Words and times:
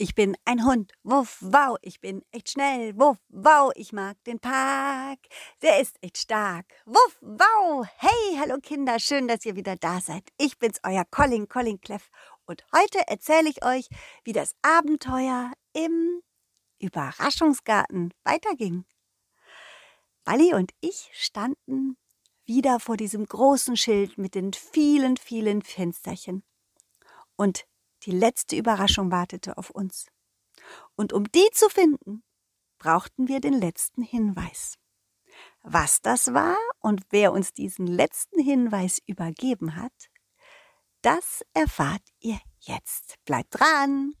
Ich 0.00 0.14
bin 0.14 0.36
ein 0.44 0.64
Hund, 0.64 0.92
wuff, 1.02 1.38
wow, 1.40 1.76
ich 1.82 2.00
bin 2.00 2.22
echt 2.30 2.50
schnell, 2.50 2.96
wuff, 2.96 3.16
wow, 3.30 3.72
ich 3.74 3.92
mag 3.92 4.16
den 4.28 4.38
Park, 4.38 5.18
der 5.60 5.80
ist 5.80 5.96
echt 6.02 6.18
stark, 6.18 6.66
wuff, 6.86 7.18
wow. 7.20 7.84
Hey, 7.96 8.38
hallo 8.38 8.58
Kinder, 8.62 9.00
schön, 9.00 9.26
dass 9.26 9.44
ihr 9.44 9.56
wieder 9.56 9.74
da 9.74 10.00
seid. 10.00 10.22
Ich 10.38 10.56
bin's, 10.56 10.78
euer 10.84 11.04
Colin, 11.10 11.48
Colin 11.48 11.80
Cleff 11.80 12.10
und 12.46 12.64
heute 12.72 13.08
erzähle 13.08 13.48
ich 13.50 13.64
euch, 13.64 13.88
wie 14.22 14.32
das 14.32 14.54
Abenteuer 14.62 15.50
im 15.72 16.22
Überraschungsgarten 16.78 18.14
weiterging. 18.22 18.84
Bali 20.22 20.54
und 20.54 20.70
ich 20.80 21.10
standen 21.12 21.96
wieder 22.46 22.78
vor 22.78 22.96
diesem 22.96 23.26
großen 23.26 23.76
Schild 23.76 24.16
mit 24.16 24.36
den 24.36 24.52
vielen, 24.52 25.16
vielen 25.16 25.62
Fensterchen. 25.62 26.44
Und 27.34 27.66
die 28.08 28.16
letzte 28.16 28.56
Überraschung 28.56 29.10
wartete 29.10 29.58
auf 29.58 29.68
uns. 29.68 30.06
Und 30.96 31.12
um 31.12 31.30
die 31.30 31.46
zu 31.52 31.68
finden, 31.68 32.24
brauchten 32.78 33.28
wir 33.28 33.38
den 33.38 33.52
letzten 33.52 34.00
Hinweis. 34.00 34.78
Was 35.60 36.00
das 36.00 36.32
war 36.32 36.56
und 36.80 37.02
wer 37.10 37.32
uns 37.32 37.52
diesen 37.52 37.86
letzten 37.86 38.40
Hinweis 38.40 38.98
übergeben 39.06 39.76
hat, 39.76 39.92
das 41.02 41.44
erfahrt 41.52 42.00
ihr 42.18 42.40
jetzt. 42.60 43.16
Bleibt 43.26 43.60
dran! 43.60 44.14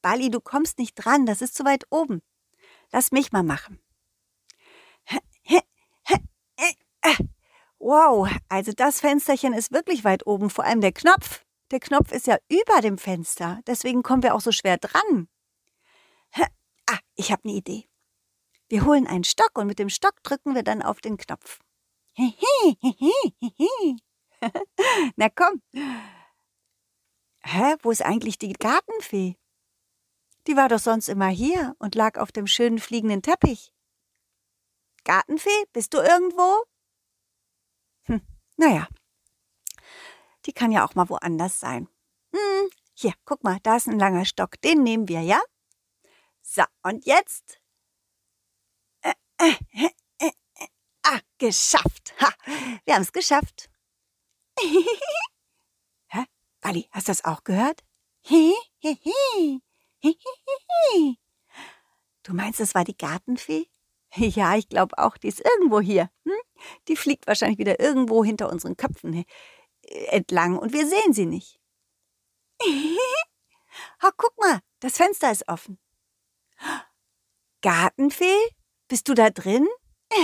Bali, 0.00 0.30
du 0.30 0.40
kommst 0.40 0.78
nicht 0.78 0.94
dran, 0.94 1.26
das 1.26 1.42
ist 1.42 1.54
zu 1.54 1.66
weit 1.66 1.84
oben. 1.90 2.22
Lass 2.92 3.12
mich 3.12 3.30
mal 3.30 3.42
machen. 3.42 3.78
Wow, 7.78 8.28
also 8.48 8.72
das 8.72 9.00
Fensterchen 9.00 9.52
ist 9.52 9.72
wirklich 9.72 10.04
weit 10.04 10.26
oben, 10.26 10.50
vor 10.50 10.64
allem 10.64 10.80
der 10.80 10.92
Knopf. 10.92 11.44
Der 11.70 11.80
Knopf 11.80 12.12
ist 12.12 12.26
ja 12.26 12.38
über 12.48 12.80
dem 12.80 12.96
Fenster, 12.96 13.60
deswegen 13.66 14.02
kommen 14.02 14.22
wir 14.22 14.34
auch 14.34 14.40
so 14.40 14.52
schwer 14.52 14.78
dran. 14.78 15.28
Ah, 16.88 16.98
ich 17.16 17.32
habe 17.32 17.42
eine 17.44 17.54
Idee. 17.54 17.88
Wir 18.68 18.84
holen 18.84 19.06
einen 19.06 19.24
Stock 19.24 19.58
und 19.58 19.66
mit 19.66 19.78
dem 19.78 19.88
Stock 19.88 20.22
drücken 20.22 20.54
wir 20.54 20.62
dann 20.62 20.82
auf 20.82 21.00
den 21.00 21.16
Knopf. 21.16 21.60
Na 25.16 25.28
komm. 25.28 25.62
Hä, 27.42 27.74
wo 27.82 27.90
ist 27.90 28.02
eigentlich 28.02 28.38
die 28.38 28.52
Gartenfee? 28.52 29.36
Die 30.46 30.56
war 30.56 30.68
doch 30.68 30.78
sonst 30.78 31.08
immer 31.08 31.28
hier 31.28 31.74
und 31.78 31.94
lag 31.94 32.18
auf 32.18 32.32
dem 32.32 32.46
schönen 32.46 32.78
fliegenden 32.78 33.22
Teppich. 33.22 33.72
Gartenfee, 35.04 35.64
bist 35.72 35.94
du 35.94 35.98
irgendwo? 35.98 36.64
Naja, 38.56 38.88
die 40.46 40.52
kann 40.52 40.72
ja 40.72 40.84
auch 40.86 40.94
mal 40.94 41.08
woanders 41.08 41.60
sein. 41.60 41.88
Hm, 42.32 42.70
hier, 42.94 43.12
guck 43.24 43.44
mal, 43.44 43.58
da 43.62 43.76
ist 43.76 43.88
ein 43.88 43.98
langer 43.98 44.24
Stock, 44.24 44.60
den 44.62 44.82
nehmen 44.82 45.08
wir, 45.08 45.20
ja? 45.20 45.40
So, 46.42 46.62
und 46.82 47.04
jetzt? 47.04 47.60
Äh, 49.02 49.12
äh, 49.38 49.54
äh, 50.18 50.30
äh, 50.54 50.66
ah, 51.02 51.20
geschafft. 51.38 52.14
Ha, 52.20 52.32
wir 52.84 52.94
haben 52.94 53.02
es 53.02 53.12
geschafft. 53.12 53.68
Hä? 56.08 56.24
Ali, 56.62 56.88
hast 56.92 57.08
du 57.08 57.10
das 57.10 57.24
auch 57.24 57.44
gehört? 57.44 57.82
Du 62.22 62.34
meinst, 62.34 62.60
es 62.60 62.74
war 62.74 62.84
die 62.84 62.96
Gartenfee? 62.96 63.68
Ja, 64.16 64.56
ich 64.56 64.68
glaube 64.70 64.96
auch, 64.96 65.18
die 65.18 65.28
ist 65.28 65.44
irgendwo 65.44 65.80
hier. 65.80 66.10
Hm? 66.24 66.35
Die 66.88 66.96
fliegt 66.96 67.26
wahrscheinlich 67.26 67.58
wieder 67.58 67.80
irgendwo 67.80 68.24
hinter 68.24 68.50
unseren 68.50 68.76
Köpfen 68.76 69.24
äh, 69.82 70.04
entlang 70.08 70.58
und 70.58 70.72
wir 70.72 70.86
sehen 70.86 71.12
sie 71.12 71.26
nicht. 71.26 71.60
oh, 74.02 74.10
guck 74.16 74.36
mal, 74.38 74.60
das 74.80 74.96
Fenster 74.96 75.30
ist 75.30 75.48
offen. 75.48 75.78
Gartenfee, 77.62 78.48
bist 78.88 79.08
du 79.08 79.14
da 79.14 79.30
drin? 79.30 79.66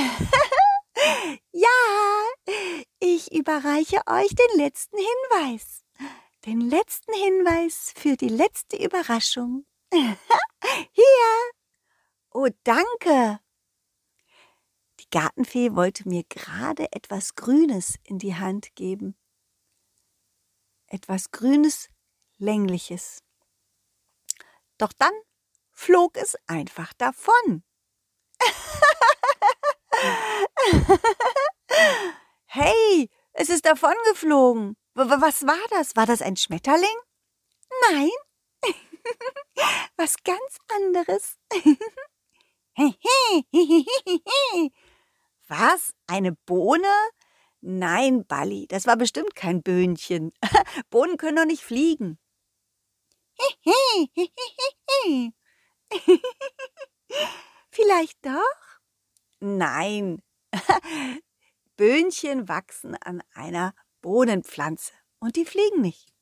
ja, 1.53 1.69
ich 3.01 3.33
überreiche 3.33 4.01
euch 4.07 4.35
den 4.35 4.59
letzten 4.59 4.97
Hinweis. 4.97 5.83
Den 6.45 6.61
letzten 6.61 7.13
Hinweis 7.15 7.93
für 7.97 8.17
die 8.17 8.29
letzte 8.29 8.77
Überraschung. 8.77 9.65
Hier. 9.93 11.53
Oh, 12.33 12.49
danke. 12.65 13.41
Gartenfee 15.13 15.77
wollte 15.77 16.09
mir 16.09 16.25
gerade 16.25 16.93
etwas 16.93 17.37
Grünes 17.37 17.95
in 18.03 18.19
die 18.19 18.35
Hand 18.35 18.75
geben. 18.75 19.17
Etwas 20.89 21.31
Grünes, 21.31 21.89
Längliches. 22.39 23.23
Doch 24.79 24.93
dann 24.95 25.13
flog 25.71 26.17
es 26.17 26.37
einfach 26.47 26.93
davon. 26.95 27.63
hey, 32.47 33.09
es 33.35 33.51
ist 33.51 33.67
davongeflogen. 33.67 34.77
Was 34.95 35.47
war 35.47 35.69
das? 35.71 35.95
War 35.95 36.07
das 36.07 36.23
ein 36.23 36.37
Schmetterling? 36.37 36.97
Nein. 37.91 38.11
Was 39.97 40.17
ganz 40.25 40.59
anderes. 40.69 41.39
Was? 45.49 45.95
Eine 46.07 46.33
Bohne? 46.33 46.89
Nein, 47.61 48.27
Balli, 48.27 48.67
das 48.69 48.87
war 48.87 48.97
bestimmt 48.97 49.35
kein 49.37 49.63
Böhnchen. 49.63 50.33
Bohnen 50.91 51.17
können 51.17 51.37
doch 51.37 51.45
nicht 51.45 51.63
fliegen. 51.63 52.19
Vielleicht 57.71 58.25
doch? 58.27 58.81
Nein. 59.41 60.23
Böhnchen 61.77 62.49
wachsen 62.49 62.97
an 62.97 63.23
einer 63.35 63.75
Bohnenpflanze 64.03 64.93
und 65.21 65.37
die 65.37 65.45
fliegen 65.45 65.81
nicht. 65.81 66.13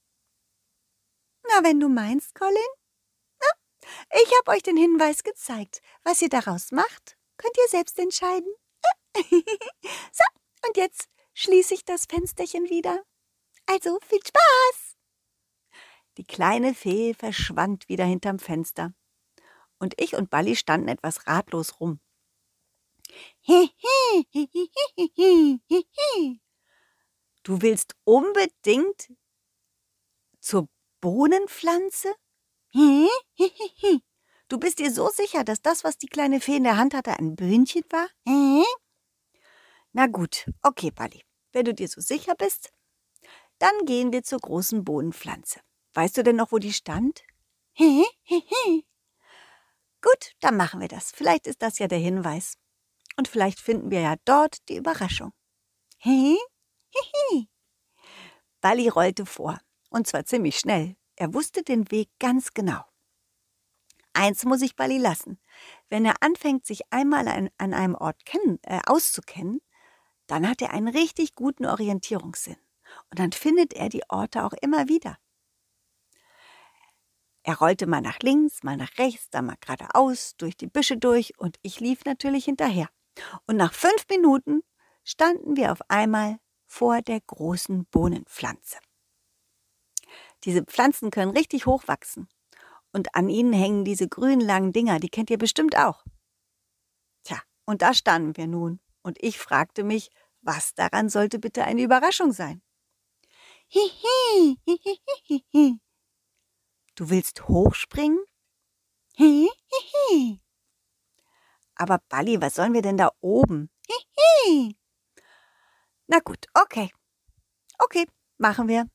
Na, 1.48 1.64
wenn 1.64 1.80
du 1.80 1.88
meinst, 1.88 2.34
Colin. 2.34 2.54
Na, 3.40 3.48
ich 4.22 4.30
habe 4.38 4.50
euch 4.56 4.62
den 4.62 4.76
Hinweis 4.76 5.22
gezeigt. 5.22 5.80
Was 6.02 6.22
ihr 6.22 6.28
daraus 6.28 6.70
macht, 6.70 7.16
könnt 7.36 7.56
ihr 7.56 7.68
selbst 7.68 7.98
entscheiden. 7.98 8.52
so, 10.12 10.24
und 10.66 10.76
jetzt 10.76 11.08
schließe 11.34 11.74
ich 11.74 11.84
das 11.84 12.06
Fensterchen 12.06 12.68
wieder. 12.70 13.02
Also 13.66 13.98
viel 14.02 14.20
Spaß! 14.20 14.96
Die 16.16 16.24
kleine 16.24 16.74
Fee 16.74 17.14
verschwand 17.14 17.88
wieder 17.88 18.04
hinterm 18.04 18.38
Fenster. 18.38 18.92
Und 19.78 19.94
ich 20.00 20.14
und 20.16 20.28
Balli 20.30 20.56
standen 20.56 20.88
etwas 20.88 21.26
ratlos 21.26 21.80
rum. 21.80 22.00
Du 27.42 27.62
willst 27.62 27.94
unbedingt 28.04 29.12
zur 30.40 30.68
Bohnenpflanze? 31.00 32.14
Du 34.48 34.58
bist 34.58 34.78
dir 34.78 34.90
so 34.92 35.08
sicher, 35.08 35.44
dass 35.44 35.62
das, 35.62 35.84
was 35.84 35.96
die 35.96 36.06
kleine 36.08 36.40
Fee 36.40 36.56
in 36.56 36.64
der 36.64 36.76
Hand 36.76 36.92
hatte, 36.94 37.18
ein 37.18 37.36
Böhnchen 37.36 37.84
war? 37.90 38.08
Na 39.92 40.06
gut, 40.06 40.48
okay, 40.62 40.90
Bali. 40.90 41.22
Wenn 41.52 41.64
du 41.64 41.74
dir 41.74 41.88
so 41.88 42.00
sicher 42.00 42.34
bist, 42.36 42.72
dann 43.58 43.84
gehen 43.86 44.12
wir 44.12 44.22
zur 44.22 44.38
großen 44.38 44.84
Bohnenpflanze. 44.84 45.60
Weißt 45.94 46.16
du 46.16 46.22
denn 46.22 46.36
noch, 46.36 46.52
wo 46.52 46.58
die 46.58 46.72
stand? 46.72 47.24
Gut, 50.02 50.32
dann 50.40 50.56
machen 50.56 50.80
wir 50.80 50.88
das. 50.88 51.10
Vielleicht 51.10 51.46
ist 51.46 51.60
das 51.60 51.78
ja 51.78 51.86
der 51.88 51.98
Hinweis. 51.98 52.56
Und 53.16 53.28
vielleicht 53.28 53.60
finden 53.60 53.90
wir 53.90 54.00
ja 54.00 54.16
dort 54.24 54.66
die 54.68 54.76
Überraschung. 54.76 55.32
Bali 58.60 58.88
rollte 58.88 59.26
vor. 59.26 59.60
Und 59.90 60.06
zwar 60.06 60.24
ziemlich 60.24 60.58
schnell. 60.58 60.96
Er 61.16 61.34
wusste 61.34 61.62
den 61.62 61.90
Weg 61.90 62.08
ganz 62.18 62.54
genau. 62.54 62.82
Eins 64.12 64.44
muss 64.44 64.62
ich 64.62 64.76
Bali 64.76 64.98
lassen. 64.98 65.38
Wenn 65.88 66.04
er 66.04 66.14
anfängt, 66.22 66.64
sich 66.66 66.80
einmal 66.90 67.28
an, 67.28 67.50
an 67.58 67.74
einem 67.74 67.94
Ort 67.94 68.24
kennen, 68.24 68.58
äh, 68.62 68.80
auszukennen, 68.86 69.60
dann 70.30 70.48
hat 70.48 70.62
er 70.62 70.70
einen 70.72 70.88
richtig 70.88 71.34
guten 71.34 71.66
Orientierungssinn. 71.66 72.56
Und 73.10 73.18
dann 73.18 73.32
findet 73.32 73.72
er 73.72 73.88
die 73.88 74.08
Orte 74.08 74.44
auch 74.44 74.52
immer 74.60 74.88
wieder. 74.88 75.18
Er 77.42 77.56
rollte 77.56 77.86
mal 77.86 78.00
nach 78.00 78.18
links, 78.20 78.62
mal 78.62 78.76
nach 78.76 78.98
rechts, 78.98 79.30
dann 79.30 79.46
mal 79.46 79.56
geradeaus, 79.60 80.36
durch 80.36 80.56
die 80.56 80.66
Büsche 80.66 80.96
durch 80.96 81.38
und 81.38 81.58
ich 81.62 81.80
lief 81.80 82.04
natürlich 82.04 82.44
hinterher. 82.44 82.88
Und 83.46 83.56
nach 83.56 83.72
fünf 83.72 84.06
Minuten 84.08 84.62
standen 85.04 85.56
wir 85.56 85.72
auf 85.72 85.80
einmal 85.88 86.38
vor 86.66 87.02
der 87.02 87.20
großen 87.20 87.86
Bohnenpflanze. 87.86 88.78
Diese 90.44 90.62
Pflanzen 90.62 91.10
können 91.10 91.36
richtig 91.36 91.66
hoch 91.66 91.82
wachsen. 91.86 92.28
Und 92.92 93.14
an 93.14 93.28
ihnen 93.28 93.52
hängen 93.52 93.84
diese 93.84 94.08
grünen 94.08 94.40
langen 94.40 94.72
Dinger, 94.72 95.00
die 95.00 95.08
kennt 95.08 95.30
ihr 95.30 95.38
bestimmt 95.38 95.76
auch. 95.76 96.04
Tja, 97.24 97.40
und 97.64 97.82
da 97.82 97.94
standen 97.94 98.36
wir 98.36 98.46
nun 98.46 98.80
und 99.02 99.22
ich 99.22 99.38
fragte 99.38 99.84
mich, 99.84 100.10
Was 100.42 100.74
daran 100.74 101.08
sollte 101.08 101.38
bitte 101.38 101.64
eine 101.64 101.82
Überraschung 101.82 102.32
sein? 102.32 102.62
Du 106.94 107.08
willst 107.10 107.48
hochspringen? 107.48 108.18
Aber 111.74 111.98
Balli, 112.08 112.40
was 112.40 112.54
sollen 112.54 112.74
wir 112.74 112.82
denn 112.82 112.96
da 112.96 113.10
oben? 113.20 113.70
Na 116.06 116.18
gut, 116.18 116.46
okay. 116.54 116.90
Okay, 117.78 118.06
machen 118.38 118.68
wir. 118.68 118.88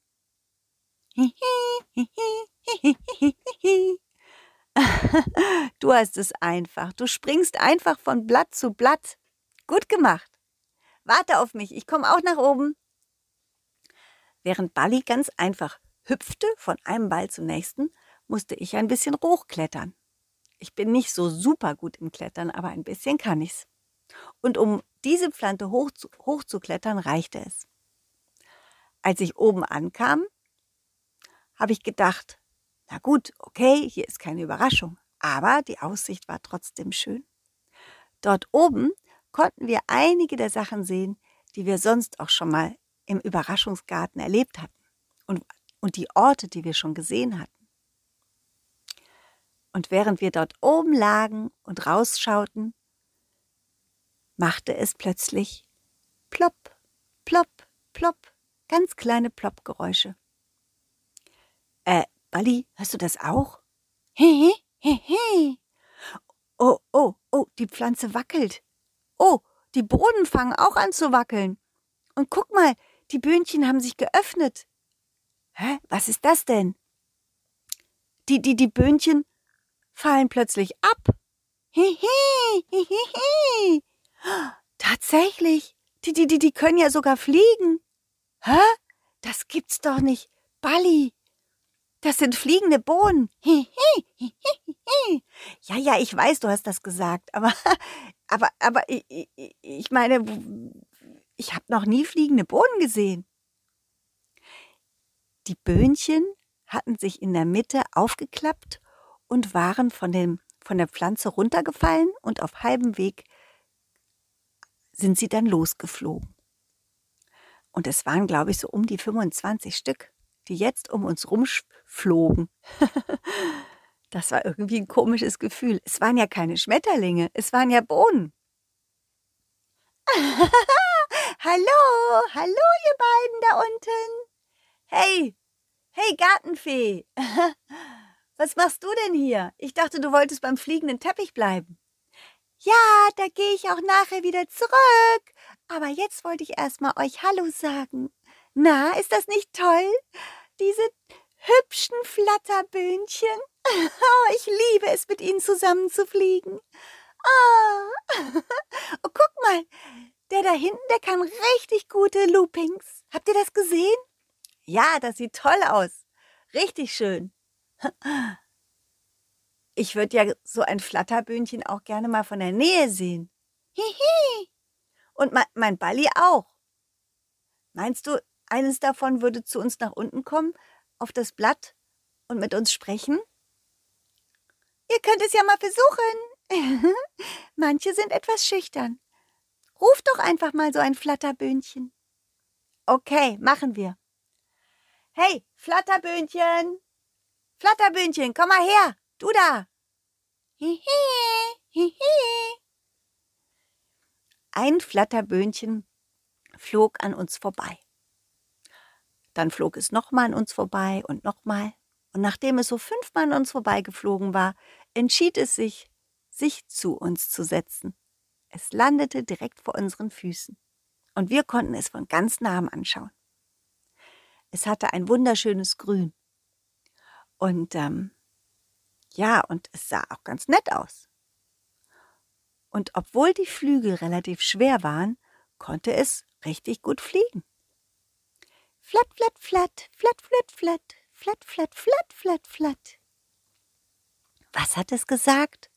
Du 5.80 5.94
hast 5.94 6.18
es 6.18 6.34
einfach. 6.42 6.92
Du 6.94 7.08
springst 7.08 7.60
einfach 7.60 8.00
von 8.00 8.28
Blatt 8.28 8.54
zu 8.54 8.74
Blatt. 8.74 9.18
Gut 9.68 9.88
gemacht. 9.88 10.35
Warte 11.06 11.40
auf 11.40 11.54
mich, 11.54 11.74
ich 11.74 11.86
komme 11.86 12.12
auch 12.12 12.22
nach 12.24 12.38
oben. 12.38 12.76
Während 14.42 14.74
Bali 14.74 15.02
ganz 15.02 15.30
einfach 15.38 15.80
hüpfte 16.04 16.48
von 16.58 16.78
einem 16.84 17.10
Ball 17.10 17.30
zum 17.30 17.46
nächsten, 17.46 17.92
musste 18.28 18.56
ich 18.56 18.76
ein 18.76 18.88
bisschen 18.88 19.16
hochklettern. 19.24 19.96
Ich 20.58 20.74
bin 20.74 20.92
nicht 20.92 21.14
so 21.14 21.30
super 21.30 21.76
gut 21.76 21.98
im 21.98 22.12
Klettern, 22.12 22.50
aber 22.50 22.70
ein 22.70 22.84
bisschen 22.84 23.20
kann 23.20 23.42
ich's. 23.42 23.68
Und 24.42 24.58
um 24.58 24.82
diese 25.04 25.32
Pflanze 25.32 25.70
hoch 25.70 25.92
zu, 25.92 26.10
hochzuklettern, 26.26 26.98
reichte 26.98 27.40
es. 27.46 27.68
Als 29.04 29.20
ich 29.20 29.38
oben 29.38 29.64
ankam, 29.64 30.26
habe 31.56 31.72
ich 31.72 31.84
gedacht, 31.84 32.40
na 32.90 32.98
gut, 32.98 33.32
okay, 33.38 33.88
hier 33.88 34.08
ist 34.08 34.20
keine 34.20 34.42
Überraschung, 34.42 34.98
aber 35.20 35.62
die 35.62 35.80
Aussicht 35.80 36.28
war 36.28 36.42
trotzdem 36.42 36.92
schön. 36.92 37.26
Dort 38.22 38.48
oben 38.52 38.92
konnten 39.36 39.68
wir 39.68 39.82
einige 39.88 40.38
der 40.38 40.50
Sachen 40.50 40.86
sehen, 40.86 41.20
die 41.58 41.66
wir 41.66 41.78
sonst 41.78 42.22
auch 42.22 42.30
schon 42.30 42.48
mal 42.48 42.74
im 43.06 43.20
Überraschungsgarten 43.20 44.22
erlebt 44.22 44.60
hatten 44.60 44.74
und, 45.28 45.44
und 45.82 45.98
die 45.98 46.08
Orte, 46.16 46.48
die 46.48 46.64
wir 46.64 46.74
schon 46.74 46.94
gesehen 46.94 47.38
hatten. 47.38 47.68
Und 49.74 49.92
während 49.92 50.22
wir 50.22 50.32
dort 50.32 50.54
oben 50.62 50.94
lagen 50.94 51.52
und 51.64 51.86
rausschauten, 51.86 52.74
machte 54.38 54.74
es 54.74 54.94
plötzlich 54.94 55.68
plopp, 56.30 56.74
plopp, 57.26 57.68
plopp, 57.92 58.34
ganz 58.70 58.96
kleine 58.96 59.30
Ploppgeräusche. 59.30 60.16
Äh, 61.84 62.06
Balli, 62.32 62.68
hörst 62.76 62.94
du 62.94 62.98
das 62.98 63.18
auch? 63.20 63.60
Hehe, 64.14 64.54
hehe. 64.80 65.58
Oh, 66.58 66.78
oh, 66.94 67.16
oh, 67.34 67.48
die 67.60 67.68
Pflanze 67.68 68.14
wackelt. 68.14 68.65
Oh, 69.18 69.40
die 69.76 69.84
Boden 69.84 70.26
fangen 70.26 70.54
auch 70.54 70.76
an 70.76 70.92
zu 70.92 71.12
wackeln. 71.12 71.58
Und 72.16 72.30
guck 72.30 72.54
mal, 72.54 72.74
die 73.12 73.20
Böhnchen 73.20 73.68
haben 73.68 73.80
sich 73.80 73.98
geöffnet. 73.98 74.66
Hä? 75.54 75.80
Was 75.90 76.08
ist 76.08 76.24
das 76.26 76.46
denn? 76.46 76.76
Die, 78.30 78.42
die, 78.42 78.56
die 78.56 78.68
Böhnchen 78.68 79.26
fallen 79.94 80.30
plötzlich 80.30 80.72
ab. 80.82 81.16
Hehe, 81.72 81.98
hehe. 82.72 83.82
Tatsächlich. 84.78 85.76
Die, 86.04 86.14
die, 86.14 86.28
die, 86.28 86.40
die 86.40 86.52
können 86.52 86.78
ja 86.78 86.90
sogar 86.90 87.18
fliegen. 87.18 87.80
Hä? 88.42 88.60
Das 89.22 89.48
gibt's 89.48 89.80
doch 89.82 90.00
nicht. 90.00 90.30
Balli. 90.62 91.14
Das 92.06 92.18
sind 92.18 92.36
fliegende 92.36 92.78
Bohnen. 92.78 93.32
Ja, 95.62 95.76
ja, 95.76 95.98
ich 96.00 96.16
weiß, 96.16 96.40
du 96.40 96.48
hast 96.48 96.68
das 96.68 96.84
gesagt, 96.84 97.34
aber, 97.34 97.52
aber, 98.28 98.50
aber 98.60 98.84
ich, 98.88 99.28
ich 99.62 99.90
meine, 99.90 100.24
ich 101.36 101.56
habe 101.56 101.66
noch 101.68 101.88
nie 101.88 102.06
fliegende 102.06 102.46
Bohnen 102.46 102.80
gesehen. 102.80 103.26
Die 105.48 105.56
Böhnchen 105.56 106.24
hatten 106.68 106.96
sich 107.00 107.24
in 107.24 107.34
der 107.34 107.46
Mitte 107.46 107.82
aufgeklappt 107.92 108.82
und 109.26 109.56
waren 109.56 109.90
von, 109.90 110.12
dem, 110.12 110.40
von 110.64 110.78
der 110.78 110.88
Pflanze 110.88 111.30
runtergefallen 111.30 112.12
und 112.22 112.44
auf 112.44 112.62
halbem 112.62 113.00
Weg 113.00 113.24
sind 114.92 115.18
sie 115.18 115.28
dann 115.28 115.48
losgeflogen. 115.48 116.36
Und 117.72 117.88
es 117.88 118.06
waren, 118.06 118.28
glaube 118.28 118.52
ich, 118.52 118.60
so 118.60 118.68
um 118.68 118.86
die 118.86 119.00
25 119.00 119.76
Stück, 119.76 120.14
die 120.48 120.56
jetzt 120.56 120.90
um 120.90 121.06
uns 121.06 121.30
rumflogen. 121.30 122.50
das 124.10 124.32
war 124.32 124.46
irgendwie 124.46 124.78
ein 124.78 124.88
komisches 124.88 125.40
Gefühl. 125.40 125.82
Es 125.86 126.02
waren 126.02 126.18
ja 126.18 126.28
keine 126.28 126.58
Schmetterlinge, 126.58 127.30
es 127.34 127.54
waren 127.54 127.70
ja 127.70 127.82
Bohnen. 127.82 128.34
hallo, 131.40 132.22
hallo, 132.34 132.66
ihr 132.86 132.96
beiden 132.98 133.42
da 133.42 133.60
unten. 133.60 134.30
Hey, 134.86 135.36
hey, 135.92 136.16
Gartenfee. 136.16 137.06
Was 138.38 138.56
machst 138.56 138.84
du 138.84 138.88
denn 139.06 139.14
hier? 139.14 139.54
Ich 139.58 139.74
dachte, 139.74 140.00
du 140.00 140.12
wolltest 140.12 140.42
beim 140.42 140.58
fliegenden 140.58 141.00
Teppich 141.00 141.34
bleiben. 141.34 141.80
Ja, 142.60 143.10
da 143.16 143.28
gehe 143.28 143.54
ich 143.54 143.70
auch 143.70 143.82
nachher 143.82 144.24
wieder 144.24 144.48
zurück. 144.48 145.34
Aber 145.68 145.88
jetzt 145.88 146.24
wollte 146.24 146.44
ich 146.44 146.58
erstmal 146.58 146.94
euch 146.98 147.24
Hallo 147.24 147.50
sagen. 147.50 148.12
Na, 148.58 148.94
ist 148.94 149.12
das 149.12 149.28
nicht 149.28 149.52
toll? 149.52 149.94
Diese 150.62 150.82
hübschen 151.36 151.98
Flatterböhnchen. 152.04 153.40
Oh, 153.68 154.34
ich 154.36 154.46
liebe 154.46 154.88
es, 154.88 155.10
mit 155.10 155.20
ihnen 155.20 155.42
zusammen 155.42 155.90
zu 155.90 156.08
fliegen. 156.08 156.60
Oh. 157.26 157.92
oh, 159.04 159.10
guck 159.14 159.32
mal, 159.44 159.66
der 160.32 160.42
da 160.44 160.54
hinten, 160.54 160.80
der 160.90 161.00
kann 161.00 161.22
richtig 161.22 161.90
gute 161.90 162.26
Loopings. 162.28 163.04
Habt 163.14 163.28
ihr 163.28 163.34
das 163.34 163.52
gesehen? 163.52 163.98
Ja, 164.66 165.00
das 165.02 165.18
sieht 165.18 165.36
toll 165.36 165.62
aus. 165.68 166.06
Richtig 166.54 166.96
schön. 166.96 167.34
Ich 169.78 169.98
würde 169.98 170.16
ja 170.16 170.34
so 170.46 170.62
ein 170.62 170.80
Flatterbühnchen 170.80 171.66
auch 171.66 171.84
gerne 171.84 172.08
mal 172.08 172.24
von 172.24 172.40
der 172.40 172.54
Nähe 172.54 172.90
sehen. 172.90 173.30
Hihi. 173.74 174.50
Und 175.16 175.34
mein, 175.34 175.44
mein 175.54 175.78
Balli 175.78 176.08
auch. 176.16 176.46
Meinst 177.74 178.08
du, 178.08 178.18
eines 178.48 178.80
davon 178.80 179.22
würde 179.22 179.44
zu 179.44 179.60
uns 179.60 179.80
nach 179.80 179.92
unten 179.92 180.24
kommen, 180.24 180.54
auf 181.00 181.12
das 181.12 181.32
Blatt 181.32 181.76
und 182.28 182.40
mit 182.40 182.54
uns 182.54 182.72
sprechen? 182.72 183.20
Ihr 184.92 185.00
könnt 185.02 185.22
es 185.22 185.34
ja 185.34 185.44
mal 185.44 185.58
versuchen. 185.58 186.94
Manche 187.56 187.94
sind 187.94 188.12
etwas 188.12 188.46
schüchtern. 188.46 189.00
Ruf 189.82 190.02
doch 190.04 190.20
einfach 190.20 190.54
mal 190.54 190.72
so 190.72 190.80
ein 190.80 190.96
Flatterbühnchen. 190.96 191.92
Okay, 192.86 193.38
machen 193.40 193.76
wir. 193.76 193.98
Hey, 195.12 195.46
Flatterbühnchen! 195.56 196.82
Flatterbühnchen, 197.58 198.34
komm 198.34 198.50
mal 198.50 198.62
her! 198.62 198.96
Du 199.18 199.32
da! 199.32 199.68
Hihi, 200.58 200.82
hihi. 201.70 202.62
Ein 204.52 204.80
Flatterböhnchen 204.82 205.88
flog 206.58 207.04
an 207.04 207.14
uns 207.14 207.38
vorbei. 207.38 207.85
Dann 209.36 209.52
flog 209.52 209.78
es 209.78 209.92
nochmal 209.92 210.26
an 210.28 210.34
uns 210.34 210.54
vorbei 210.54 211.04
und 211.08 211.24
nochmal. 211.24 211.74
Und 212.14 212.22
nachdem 212.22 212.58
es 212.58 212.70
so 212.70 212.78
fünfmal 212.78 213.26
an 213.26 213.34
uns 213.34 213.52
vorbeigeflogen 213.52 214.34
war, 214.34 214.56
entschied 214.94 215.38
es 215.38 215.56
sich, 215.56 215.92
sich 216.30 216.66
zu 216.68 216.96
uns 216.96 217.30
zu 217.30 217.44
setzen. 217.44 217.96
Es 218.48 218.72
landete 218.72 219.24
direkt 219.24 219.62
vor 219.62 219.76
unseren 219.76 220.10
Füßen. 220.10 220.58
Und 221.16 221.30
wir 221.30 221.44
konnten 221.44 221.76
es 221.76 221.90
von 221.90 222.08
ganz 222.08 222.40
nahem 222.40 222.70
anschauen. 222.70 223.12
Es 224.52 224.66
hatte 224.66 224.94
ein 224.94 225.10
wunderschönes 225.10 225.78
Grün. 225.78 226.14
Und 227.38 227.76
ähm, 227.76 228.12
ja, 229.14 229.42
und 229.42 229.68
es 229.74 229.90
sah 229.90 230.06
auch 230.10 230.24
ganz 230.24 230.48
nett 230.48 230.72
aus. 230.72 231.10
Und 232.70 232.92
obwohl 232.94 233.34
die 233.34 233.46
Flügel 233.46 233.96
relativ 233.96 234.42
schwer 234.42 234.82
waren, 234.84 235.18
konnte 235.58 235.94
es 235.94 236.24
richtig 236.46 236.82
gut 236.82 237.02
fliegen. 237.02 237.44
Flatt, 238.88 239.08
flatt, 239.16 239.40
flatt, 239.40 239.90
flatt, 239.98 240.22
flatt, 240.22 240.52
flatt, 240.52 240.96
flatt, 241.12 241.44
flatt, 241.44 241.76
flatt, 241.76 242.14
flatt, 242.14 242.48
flatt. 242.48 243.00
Was 244.54 244.78
hat 244.78 244.92
es 244.92 245.08
gesagt? 245.08 245.72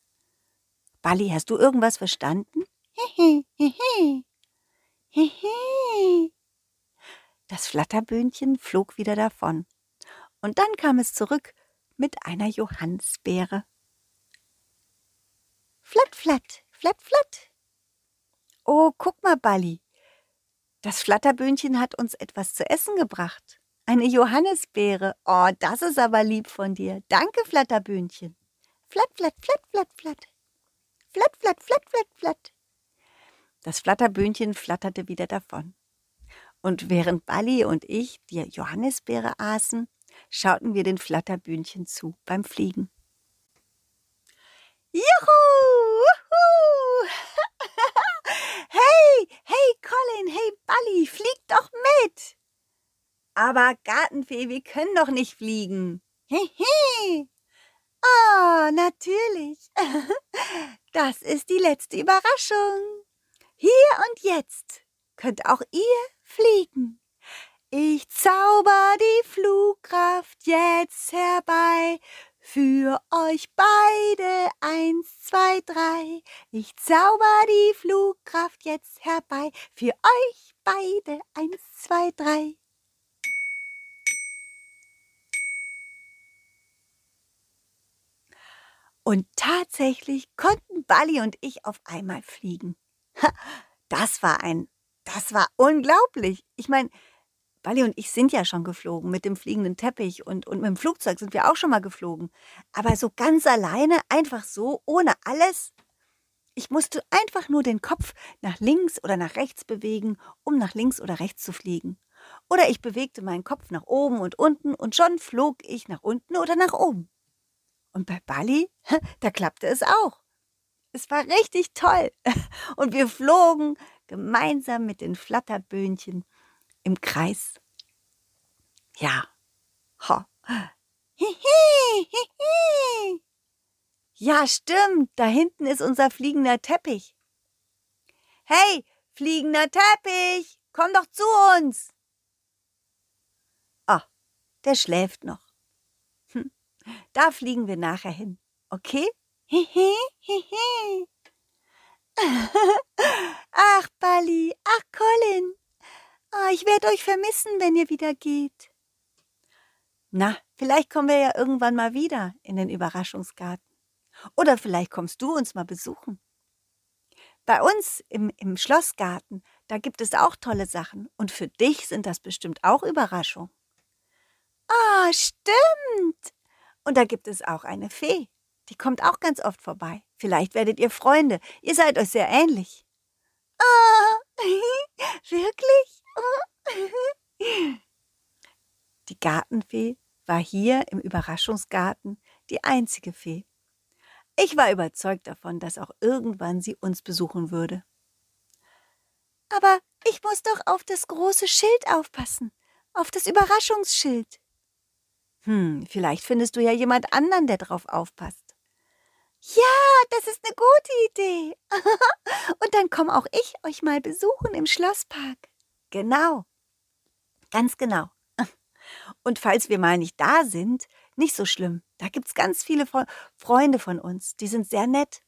Bali, 1.00 1.30
hast 1.30 1.48
du 1.48 1.56
irgendwas 1.56 1.96
verstanden? 1.96 2.64
Das 7.46 7.66
Flatterbühnchen 7.68 8.58
flog 8.58 8.98
wieder 8.98 9.16
davon. 9.16 9.64
Und 10.42 10.58
dann 10.58 10.76
kam 10.76 10.98
es 10.98 11.14
zurück 11.14 11.54
mit 11.96 12.26
einer 12.26 12.48
Johannisbeere. 12.48 13.64
Flatt, 15.80 16.14
flatt, 16.14 16.62
flatt, 16.68 17.00
flatt. 17.00 17.50
Oh, 18.66 18.92
guck 18.98 19.22
mal, 19.22 19.38
Balli. 19.38 19.80
Das 20.88 21.02
Flatterbühnchen 21.02 21.78
hat 21.78 21.99
uns 21.99 22.14
etwas 22.14 22.54
zu 22.54 22.64
essen 22.71 22.97
gebracht. 22.97 23.61
Eine 23.85 24.07
Johannisbeere. 24.07 25.16
Oh, 25.26 25.50
das 25.59 25.83
ist 25.83 25.99
aber 25.99 26.25
lieb 26.25 26.49
von 26.49 26.75
dir. 26.75 27.02
Danke, 27.09 27.42
Flatterbühnchen. 27.45 28.35
Flatt, 28.88 29.11
flatt, 29.14 29.35
flatt, 29.38 29.61
flatt, 29.71 29.88
flatt. 29.92 30.25
Flatt, 31.12 31.37
flatt, 31.40 31.62
flatt, 31.62 31.83
flatt, 31.90 32.07
flatt. 32.16 32.52
Das 33.62 33.80
Flatterbühnchen 33.80 34.54
flatterte 34.54 35.09
wieder 35.09 35.26
davon. 35.26 35.75
Und 36.62 36.88
während 36.88 37.26
Bali 37.26 37.66
und 37.66 37.85
ich 37.85 38.23
die 38.30 38.40
Johannisbeere 38.40 39.38
aßen, 39.38 39.88
schauten 40.30 40.73
wir 40.73 40.85
den 40.85 40.97
Flatterbühnchen 40.97 41.87
zu 41.87 42.14
beim 42.25 42.45
Fliegen. 42.45 42.90
Juhu! 44.95 45.02
hey, 48.68 49.28
hey 49.44 49.75
Colin, 49.82 50.28
hey 50.28 50.52
Bali, 50.66 51.06
flieg 51.06 51.40
doch 51.46 51.70
mit! 51.72 52.37
Aber 53.34 53.75
Gartenfee, 53.84 54.48
wir 54.48 54.62
können 54.62 54.94
doch 54.96 55.08
nicht 55.08 55.34
fliegen. 55.34 56.02
Hehe. 56.26 57.28
Oh, 58.02 58.70
natürlich. 58.72 59.58
Das 60.92 61.20
ist 61.20 61.50
die 61.50 61.58
letzte 61.58 61.98
Überraschung. 62.00 63.04
Hier 63.56 63.70
und 64.08 64.20
jetzt 64.22 64.80
könnt 65.16 65.44
auch 65.44 65.60
ihr 65.70 66.06
fliegen. 66.22 67.00
Ich 67.70 68.08
zauber 68.08 68.94
die 68.98 69.28
Flugkraft 69.28 70.46
jetzt 70.46 71.12
herbei. 71.12 72.00
Für 72.50 72.98
euch 73.10 73.44
beide 73.54 74.48
eins, 74.60 75.20
zwei, 75.20 75.60
drei. 75.66 76.22
Ich 76.50 76.74
zauber 76.76 77.44
die 77.46 77.74
Flugkraft 77.74 78.64
jetzt 78.64 79.04
herbei. 79.04 79.50
Für 79.74 79.90
euch 79.90 80.54
beide 80.64 81.20
eins, 81.34 81.60
zwei, 81.74 82.10
drei. 82.16 82.54
Und 89.02 89.26
tatsächlich 89.36 90.34
konnten 90.36 90.86
Bali 90.86 91.20
und 91.20 91.36
ich 91.42 91.66
auf 91.66 91.82
einmal 91.84 92.22
fliegen. 92.22 92.76
Das 93.90 94.22
war 94.22 94.42
ein, 94.42 94.70
das 95.04 95.34
war 95.34 95.48
unglaublich. 95.56 96.46
Ich 96.56 96.70
meine, 96.70 96.88
Bali 97.68 97.82
und 97.82 97.92
ich 97.98 98.10
sind 98.10 98.32
ja 98.32 98.46
schon 98.46 98.64
geflogen 98.64 99.10
mit 99.10 99.26
dem 99.26 99.37
fliegenden 99.37 99.76
Teppich 99.76 100.26
und, 100.26 100.46
und 100.46 100.62
mit 100.62 100.68
dem 100.68 100.76
Flugzeug 100.78 101.18
sind 101.18 101.34
wir 101.34 101.50
auch 101.50 101.56
schon 101.56 101.68
mal 101.68 101.82
geflogen. 101.82 102.30
Aber 102.72 102.96
so 102.96 103.10
ganz 103.14 103.46
alleine, 103.46 103.98
einfach 104.08 104.42
so, 104.42 104.80
ohne 104.87 105.12
alles. 105.26 105.75
Ich 106.54 106.70
musste 106.70 107.02
einfach 107.10 107.50
nur 107.50 107.62
den 107.62 107.82
Kopf 107.82 108.14
nach 108.40 108.58
links 108.58 109.04
oder 109.04 109.18
nach 109.18 109.37
rechts 109.37 109.66
bewegen, 109.66 110.16
um 110.44 110.56
nach 110.56 110.72
links 110.72 110.98
oder 110.98 111.20
rechts 111.20 111.42
zu 111.42 111.52
fliegen. 111.52 111.98
Oder 112.48 112.70
ich 112.70 112.80
bewegte 112.80 113.20
meinen 113.20 113.44
Kopf 113.44 113.70
nach 113.70 113.84
oben 113.84 114.20
und 114.20 114.38
unten 114.38 114.75
und 114.75 114.96
schon 114.96 115.18
flog 115.18 115.58
ich 115.62 115.88
nach 115.88 116.02
unten 116.02 116.38
oder 116.38 116.56
nach 116.56 116.72
oben. 116.72 117.10
Und 117.92 118.06
bei 118.06 118.18
Bali, 118.25 118.70
da 119.20 119.30
klappte 119.30 119.66
es 119.66 119.82
auch. 119.82 120.22
Es 120.92 121.10
war 121.10 121.22
richtig 121.22 121.75
toll. 121.75 122.10
Und 122.76 122.94
wir 122.94 123.08
flogen 123.08 123.76
gemeinsam 124.06 124.87
mit 124.87 125.02
den 125.02 125.16
Flatterböhnchen 125.16 126.25
im 126.82 127.00
Kreis. 127.00 127.54
Ja. 128.97 129.28
Ho. 130.08 130.25
Ja, 134.14 134.47
stimmt. 134.47 135.11
Da 135.16 135.26
hinten 135.26 135.66
ist 135.66 135.80
unser 135.80 136.11
fliegender 136.11 136.61
Teppich. 136.61 137.14
Hey, 138.44 138.85
fliegender 139.14 139.70
Teppich, 139.70 140.58
komm 140.73 140.92
doch 140.92 141.06
zu 141.06 141.25
uns. 141.56 141.92
Ah, 143.87 144.02
der 144.64 144.75
schläft 144.75 145.25
noch. 145.25 145.49
Da 147.12 147.30
fliegen 147.30 147.66
wir 147.66 147.76
nachher 147.76 148.11
hin. 148.11 148.38
Okay? 148.70 149.06
ach, 153.52 153.88
Bali, 153.99 154.54
ach, 154.64 154.82
Colin. 154.92 155.54
Oh, 156.32 156.52
ich 156.52 156.66
werde 156.66 156.88
euch 156.88 157.02
vermissen, 157.02 157.52
wenn 157.58 157.75
ihr 157.76 157.88
wieder 157.88 158.14
geht. 158.14 158.70
Na, 160.11 160.37
vielleicht 160.56 160.90
kommen 160.90 161.08
wir 161.08 161.18
ja 161.18 161.32
irgendwann 161.37 161.75
mal 161.75 161.94
wieder 161.94 162.35
in 162.42 162.56
den 162.56 162.68
Überraschungsgarten. 162.68 163.66
Oder 164.37 164.58
vielleicht 164.58 164.90
kommst 164.90 165.23
du 165.23 165.35
uns 165.35 165.54
mal 165.54 165.64
besuchen. 165.64 166.20
Bei 167.47 167.62
uns 167.62 168.04
im, 168.08 168.30
im 168.37 168.56
Schlossgarten, 168.56 169.42
da 169.68 169.78
gibt 169.78 170.00
es 170.00 170.12
auch 170.12 170.37
tolle 170.37 170.66
Sachen. 170.66 171.08
Und 171.16 171.30
für 171.30 171.49
dich 171.49 171.87
sind 171.87 172.04
das 172.04 172.20
bestimmt 172.20 172.58
auch 172.62 172.82
Überraschungen. 172.82 173.50
Ah, 174.68 175.11
stimmt. 175.12 176.35
Und 176.85 176.97
da 176.97 177.04
gibt 177.04 177.26
es 177.26 177.42
auch 177.42 177.64
eine 177.64 177.88
Fee. 177.90 178.28
Die 178.68 178.76
kommt 178.76 179.02
auch 179.02 179.20
ganz 179.20 179.42
oft 179.42 179.62
vorbei. 179.62 180.02
Vielleicht 180.18 180.54
werdet 180.54 180.78
ihr 180.78 180.90
Freunde. 180.90 181.40
Ihr 181.62 181.75
seid 181.75 181.99
euch 181.99 182.11
sehr 182.11 182.28
ähnlich. 182.28 182.85
Ah, 183.58 184.18
wirklich? 185.30 186.02
Die 189.08 189.18
Gartenfee 189.20 189.96
war 190.26 190.38
hier 190.38 190.84
im 190.90 191.00
Überraschungsgarten 191.00 192.20
die 192.50 192.62
einzige 192.62 193.12
Fee. 193.12 193.46
Ich 194.37 194.56
war 194.56 194.70
überzeugt 194.70 195.26
davon, 195.26 195.58
dass 195.58 195.78
auch 195.78 195.90
irgendwann 196.00 196.60
sie 196.60 196.76
uns 196.76 197.02
besuchen 197.02 197.50
würde. 197.50 197.84
Aber 199.48 199.80
ich 200.06 200.22
muss 200.22 200.42
doch 200.42 200.60
auf 200.66 200.84
das 200.84 201.06
große 201.06 201.48
Schild 201.48 201.88
aufpassen, 201.88 202.52
auf 202.92 203.10
das 203.10 203.26
Überraschungsschild. 203.26 204.38
Hm, 205.40 205.87
vielleicht 205.88 206.25
findest 206.25 206.56
du 206.56 206.60
ja 206.60 206.72
jemand 206.72 207.12
anderen, 207.12 207.46
der 207.46 207.56
drauf 207.56 207.87
aufpasst. 207.88 208.44
Ja, 209.40 209.62
das 210.10 210.26
ist 210.26 210.40
eine 210.44 210.54
gute 210.54 210.92
Idee. 211.10 211.56
Und 212.62 212.75
dann 212.75 212.90
komme 212.90 213.16
auch 213.16 213.26
ich 213.32 213.54
euch 213.62 213.82
mal 213.82 214.00
besuchen 214.00 214.52
im 214.54 214.66
Schlosspark. 214.66 215.38
Genau. 215.90 216.45
Ganz 217.50 217.76
genau. 217.76 218.11
Und 219.23 219.38
falls 219.38 219.68
wir 219.68 219.78
mal 219.78 219.99
nicht 219.99 220.21
da 220.21 220.45
sind, 220.45 220.88
nicht 221.16 221.35
so 221.35 221.45
schlimm. 221.45 221.83
Da 221.99 222.09
gibt's 222.09 222.35
ganz 222.35 222.62
viele 222.62 222.87
Freunde 223.37 223.78
von 223.78 223.99
uns, 223.99 224.37
die 224.37 224.47
sind 224.47 224.68
sehr 224.68 224.87
nett. 224.87 225.23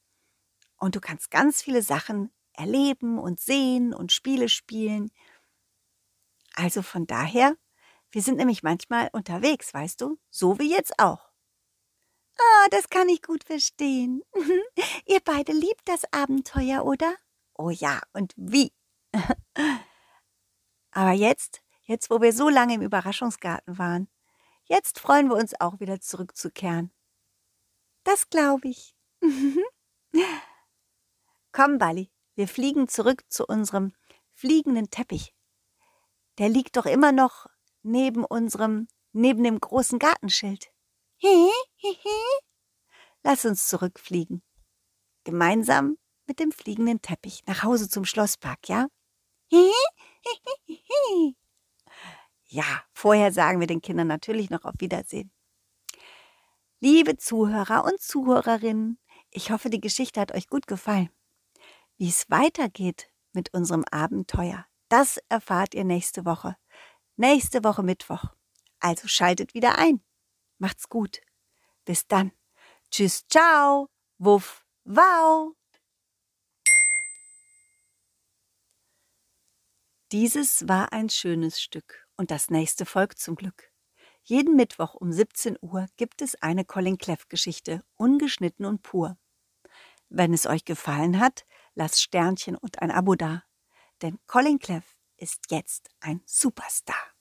Und 0.77 0.97
du 0.97 1.01
kannst 1.01 1.31
ganz 1.31 1.63
viele 1.63 1.83
Sachen 1.83 2.31
erleben 2.53 3.19
und 3.19 3.41
sehen 3.41 3.93
und 3.95 4.13
Spiele 4.13 4.49
spielen. 4.49 5.11
Also 6.55 6.83
von 6.83 7.07
daher 7.07 7.57
wir 8.13 8.23
sind 8.23 8.39
nämlich 8.39 8.63
manchmal 8.63 9.09
unterwegs, 9.13 9.73
weißt 9.73 10.01
du? 10.01 10.19
So 10.31 10.59
wie 10.59 10.71
jetzt 10.71 10.99
auch. 10.99 11.31
Ah, 12.37 12.65
oh, 12.65 12.69
das 12.71 12.91
kann 12.91 13.09
ich 13.09 13.23
gut 13.23 13.45
verstehen. 13.45 14.23
Ihr 15.07 15.21
beide 15.25 15.53
liebt 15.53 15.83
das 15.85 16.13
Abenteuer, 16.13 16.85
oder? 16.85 17.15
Oh 17.55 17.71
ja, 17.71 18.01
und 18.13 18.33
wie? 18.37 18.73
Aber 20.93 21.13
jetzt, 21.13 21.63
jetzt 21.83 22.11
wo 22.11 22.21
wir 22.21 22.33
so 22.33 22.49
lange 22.49 22.75
im 22.75 22.83
Überraschungsgarten 22.83 23.79
waren, 23.79 24.09
jetzt 24.65 24.99
freuen 24.99 25.29
wir 25.29 25.37
uns 25.37 25.61
auch 25.61 25.81
wieder 25.81 26.01
zurückzukehren. 26.01 26.93
Das 28.05 28.29
glaube 28.29 28.69
ich. 28.69 28.95
Komm, 31.53 31.79
Bali, 31.79 32.11
wir 32.35 32.49
fliegen 32.49 32.89
zurück 32.89 33.23
zu 33.29 33.47
unserem 33.47 33.93
fliegenden 34.33 34.91
Teppich. 34.91 35.35
Der 36.39 36.49
liegt 36.49 36.77
doch 36.77 36.87
immer 36.87 37.13
noch 37.13 37.47
neben 37.83 38.25
unserem, 38.25 38.89
neben 39.13 39.45
dem 39.45 39.61
großen 39.61 39.99
Gartenschild. 39.99 40.71
Lass 43.23 43.45
uns 43.45 43.69
zurückfliegen. 43.69 44.43
Gemeinsam 45.25 45.99
mit 46.27 46.41
dem 46.41 46.53
fliegenden 46.53 47.03
Teppich 47.03 47.43
nach 47.47 47.63
Hause 47.63 47.91
zum 47.91 48.05
Schlosspark, 48.05 48.69
ja? 48.69 48.87
Ja, 52.53 52.83
vorher 52.93 53.33
sagen 53.33 53.61
wir 53.61 53.69
den 53.69 53.81
Kindern 53.81 54.09
natürlich 54.09 54.51
noch 54.51 54.65
auf 54.65 54.75
Wiedersehen. 54.81 55.31
Liebe 56.81 57.17
Zuhörer 57.17 57.85
und 57.85 58.01
Zuhörerinnen, 58.01 58.99
ich 59.31 59.53
hoffe, 59.53 59.71
die 59.71 59.81
Geschichte 59.81 60.21
hat 60.21 60.35
euch 60.35 60.49
gut 60.49 60.67
gefallen. 60.67 61.11
Wie 61.97 62.09
es 62.09 62.29
weitergeht 62.29 63.09
mit 63.33 63.55
unserem 63.55 63.85
Abenteuer, 63.93 64.67
das 64.89 65.21
erfahrt 65.29 65.77
ihr 65.77 65.85
nächste 65.85 66.25
Woche 66.25 66.57
nächste 67.21 67.63
Woche 67.63 67.83
Mittwoch. 67.83 68.25
Also 68.81 69.07
schaltet 69.07 69.55
wieder 69.55 69.79
ein. 69.79 70.03
Macht's 70.59 70.89
gut. 70.89 71.21
Bis 71.85 72.07
dann. 72.09 72.33
Tschüss, 72.91 73.27
ciao. 73.29 73.89
Wuff, 74.19 74.65
wow. 74.85 75.60
Dieses 80.13 80.67
war 80.67 80.93
ein 80.93 81.09
schönes 81.09 81.63
Stück 81.63 82.05
und 82.17 82.33
das 82.33 82.51
nächste 82.51 82.85
folgt 82.85 83.21
zum 83.21 83.37
Glück. 83.37 83.71
Jeden 84.25 84.57
Mittwoch 84.57 84.95
um 84.95 85.13
17 85.13 85.57
Uhr 85.61 85.87
gibt 85.97 86.21
es 86.21 86.35
eine 86.43 86.65
Colin 86.65 86.99
Cleff 86.99 87.29
Geschichte, 87.29 87.85
ungeschnitten 87.95 88.65
und 88.67 88.83
pur. 88.83 89.17
Wenn 90.09 90.33
es 90.33 90.47
euch 90.47 90.65
gefallen 90.65 91.21
hat, 91.21 91.47
lasst 91.77 92.03
Sternchen 92.03 92.57
und 92.57 92.83
ein 92.83 92.91
Abo 92.91 93.15
da, 93.15 93.45
denn 94.03 94.19
Colin 94.27 94.59
Cleff 94.59 94.97
ist 95.17 95.45
jetzt 95.53 95.89
ein 96.01 96.23
Superstar. 96.27 97.15